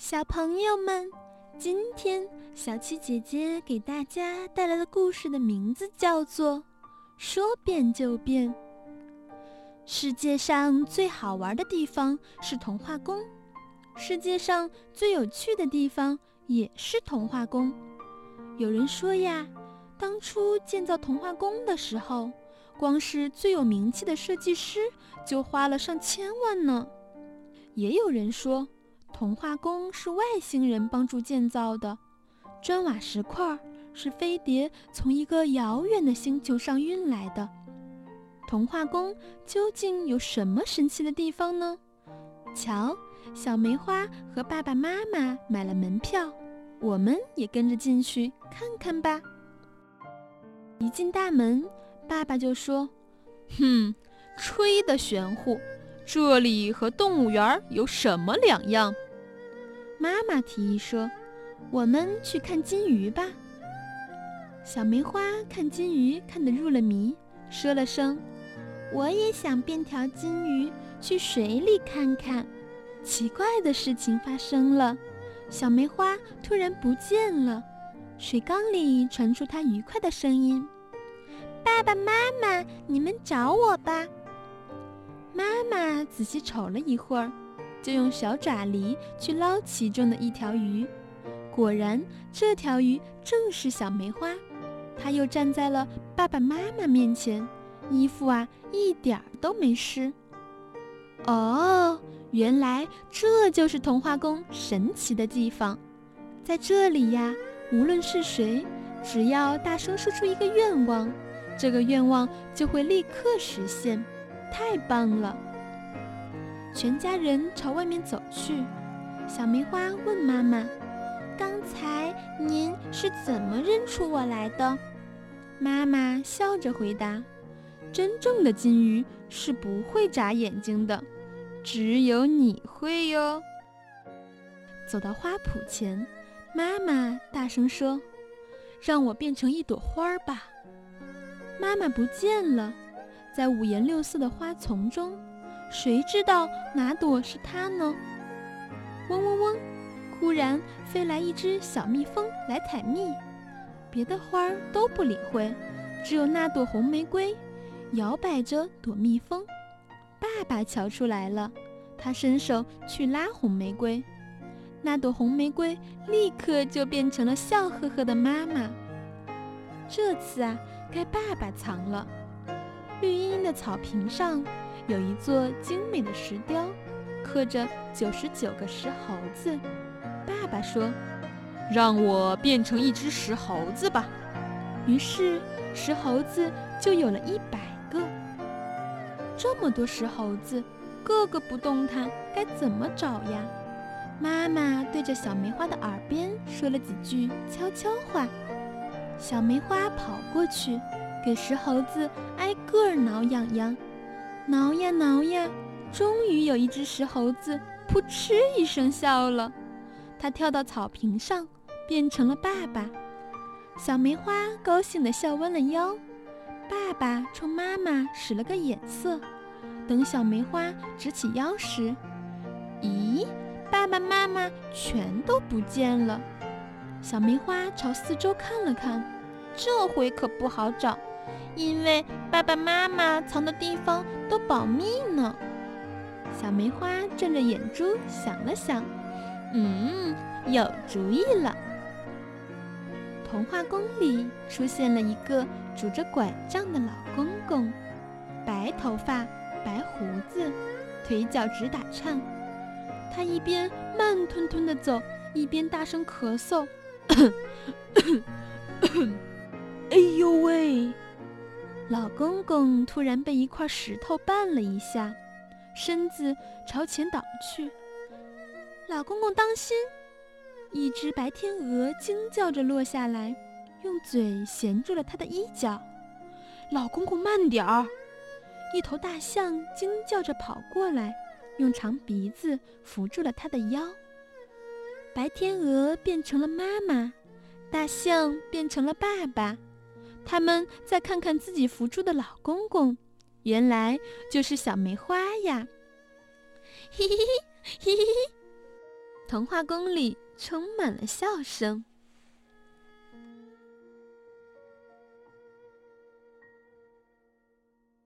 [0.00, 1.10] 小朋友们，
[1.58, 6.56] 今天小七姐姐给大家带来的故事的名字叫做
[7.18, 8.48] 《说变就变》。
[9.84, 13.22] 世界上最好玩的地方是童话宫，
[13.94, 17.70] 世界上最有趣的地方也是童话宫。
[18.56, 19.46] 有人说呀，
[19.98, 22.30] 当初建造童话宫的时候，
[22.78, 24.80] 光是最有名气的设计师
[25.26, 26.88] 就花了上千万呢。
[27.74, 28.66] 也有人说。
[29.12, 31.96] 童话宫是外星人帮助建造的，
[32.62, 33.58] 砖瓦石块
[33.92, 37.48] 是飞碟从一个遥远的星球上运来的。
[38.48, 39.14] 童话宫
[39.46, 41.78] 究竟有什么神奇的地方呢？
[42.54, 42.96] 瞧，
[43.34, 46.32] 小梅花和爸爸妈妈买了门票，
[46.80, 49.20] 我们也跟着进去看看吧。
[50.78, 51.64] 一进大门，
[52.08, 52.88] 爸爸就说
[53.58, 53.94] ：“哼，
[54.38, 55.60] 吹的玄乎。”
[56.12, 58.92] 这里和动物园有什么两样？
[59.96, 61.08] 妈妈提议说
[61.70, 63.28] ：“我们去看金鱼吧。”
[64.66, 67.14] 小梅花看金鱼看得入了迷，
[67.48, 68.18] 说了声
[68.92, 72.44] ：“我也想变条金鱼去水里看看。”
[73.04, 74.98] 奇怪的事情发生了，
[75.48, 77.62] 小梅花突然不见了，
[78.18, 80.66] 水缸里传出它愉快的声音
[81.62, 82.10] ：“爸爸妈
[82.42, 84.04] 妈，你们找我吧。”
[86.00, 87.30] 妈妈仔细瞅了一会儿，
[87.82, 90.86] 就用小爪梨去捞其中的一条鱼。
[91.54, 94.34] 果然，这条鱼正是小梅花。
[94.96, 97.46] 它又站在了爸爸妈妈面前，
[97.90, 100.10] 衣服啊一点儿都没湿。
[101.26, 105.78] 哦，原来这就是童话宫神奇的地方。
[106.42, 107.34] 在这里呀，
[107.74, 108.64] 无论是谁，
[109.04, 111.12] 只要大声说出一个愿望，
[111.58, 114.02] 这个愿望就会立刻实现。
[114.50, 115.36] 太棒了！
[116.72, 118.64] 全家人朝外面走去。
[119.26, 120.64] 小梅花问妈妈
[121.38, 124.76] ：“刚才您是怎么认出我来的？”
[125.60, 127.22] 妈妈笑着回答
[127.92, 131.02] ：“真正的金鱼是不会眨眼睛的，
[131.62, 133.42] 只有你会哟。”
[134.88, 136.06] 走到花圃前，
[136.54, 138.00] 妈妈大声说
[138.82, 140.44] ：“让我变成一朵花吧！”
[141.60, 142.72] 妈妈不见了。
[143.32, 145.16] 在五颜六色的花丛中，
[145.70, 147.94] 谁知道哪朵是它呢？
[149.08, 149.56] 嗡嗡嗡！
[150.18, 153.06] 忽然飞来一只小蜜蜂来采蜜，
[153.90, 155.54] 别的花儿都不理会，
[156.04, 157.34] 只有那朵红玫瑰
[157.92, 159.42] 摇摆着躲蜜蜂。
[160.18, 161.50] 爸爸瞧出来了，
[161.96, 164.02] 他伸手去拉红玫瑰，
[164.82, 168.68] 那朵红玫瑰立刻就变成了笑呵呵的妈妈。
[169.88, 170.58] 这次啊，
[170.92, 172.06] 该爸爸藏了。
[173.00, 174.44] 绿茵茵的草坪上，
[174.90, 176.66] 有一座精美的石雕，
[177.22, 177.64] 刻着
[177.94, 179.56] 九十九个石猴子。
[180.26, 180.90] 爸爸说
[181.72, 184.04] ：“让我变成一只石猴子吧。”
[184.88, 185.40] 于是
[185.72, 188.02] 石猴子就有了一百个。
[189.36, 190.60] 这么多石猴子，
[191.04, 193.40] 个个不动弹，该怎么找呀？
[194.18, 198.26] 妈妈对着小梅花的耳边说了几句悄悄话。
[199.18, 200.80] 小梅花跑过去。
[201.22, 202.08] 给石猴子
[202.38, 203.76] 挨个挠痒痒，
[204.50, 205.48] 挠呀挠呀，
[205.92, 209.52] 终于有一只石猴子扑哧一声笑了。
[210.18, 211.46] 它跳到草坪上，
[211.86, 212.84] 变成了爸爸。
[213.78, 215.96] 小梅花高兴地笑弯了腰。
[216.68, 219.20] 爸爸冲妈妈使了个眼色。
[219.86, 221.94] 等小梅花直起腰时，
[222.82, 223.28] 咦，
[223.70, 226.20] 爸爸妈妈全都不见了。
[227.00, 229.00] 小梅花朝四周看了看，
[229.54, 230.98] 这回可不好找。
[231.54, 235.34] 因为爸爸妈妈藏的地方都保密呢。
[236.40, 238.84] 小梅花转着眼珠想了想，
[239.52, 240.14] 嗯，
[240.46, 241.54] 有主意了。
[243.28, 247.72] 童话宫里出现了一个拄着拐杖的老公公，
[248.46, 249.26] 白头发，
[249.64, 250.50] 白胡子，
[251.06, 252.20] 腿脚直打颤。
[253.12, 255.02] 他一边慢吞吞地走，
[255.34, 256.66] 一边大声咳嗽。
[257.08, 257.32] 咳
[257.94, 258.22] 咳
[258.80, 259.12] 咳
[259.90, 260.92] 哎呦喂！
[261.90, 265.12] 老公公突然被一块石头绊了一下，
[265.74, 267.68] 身子朝前倒去。
[268.86, 269.76] 老公公当心！
[270.70, 273.34] 一只白天鹅惊叫着落下来，
[273.82, 275.82] 用嘴衔住了他的衣角。
[276.70, 277.84] 老公公慢点儿！
[278.72, 281.12] 一头大象惊叫着跑过来，
[281.58, 283.82] 用长鼻子扶住了他的腰。
[285.12, 287.12] 白天鹅变成了妈妈，
[287.68, 289.58] 大象变成了爸爸。
[290.24, 292.96] 他们再看看自己扶住的老公公，
[293.42, 293.98] 原来
[294.30, 295.66] 就是小梅花呀！
[296.90, 297.16] 嘿嘿嘿，
[297.80, 298.32] 嘿嘿嘿。
[299.28, 301.84] 童话宫里充满了笑声。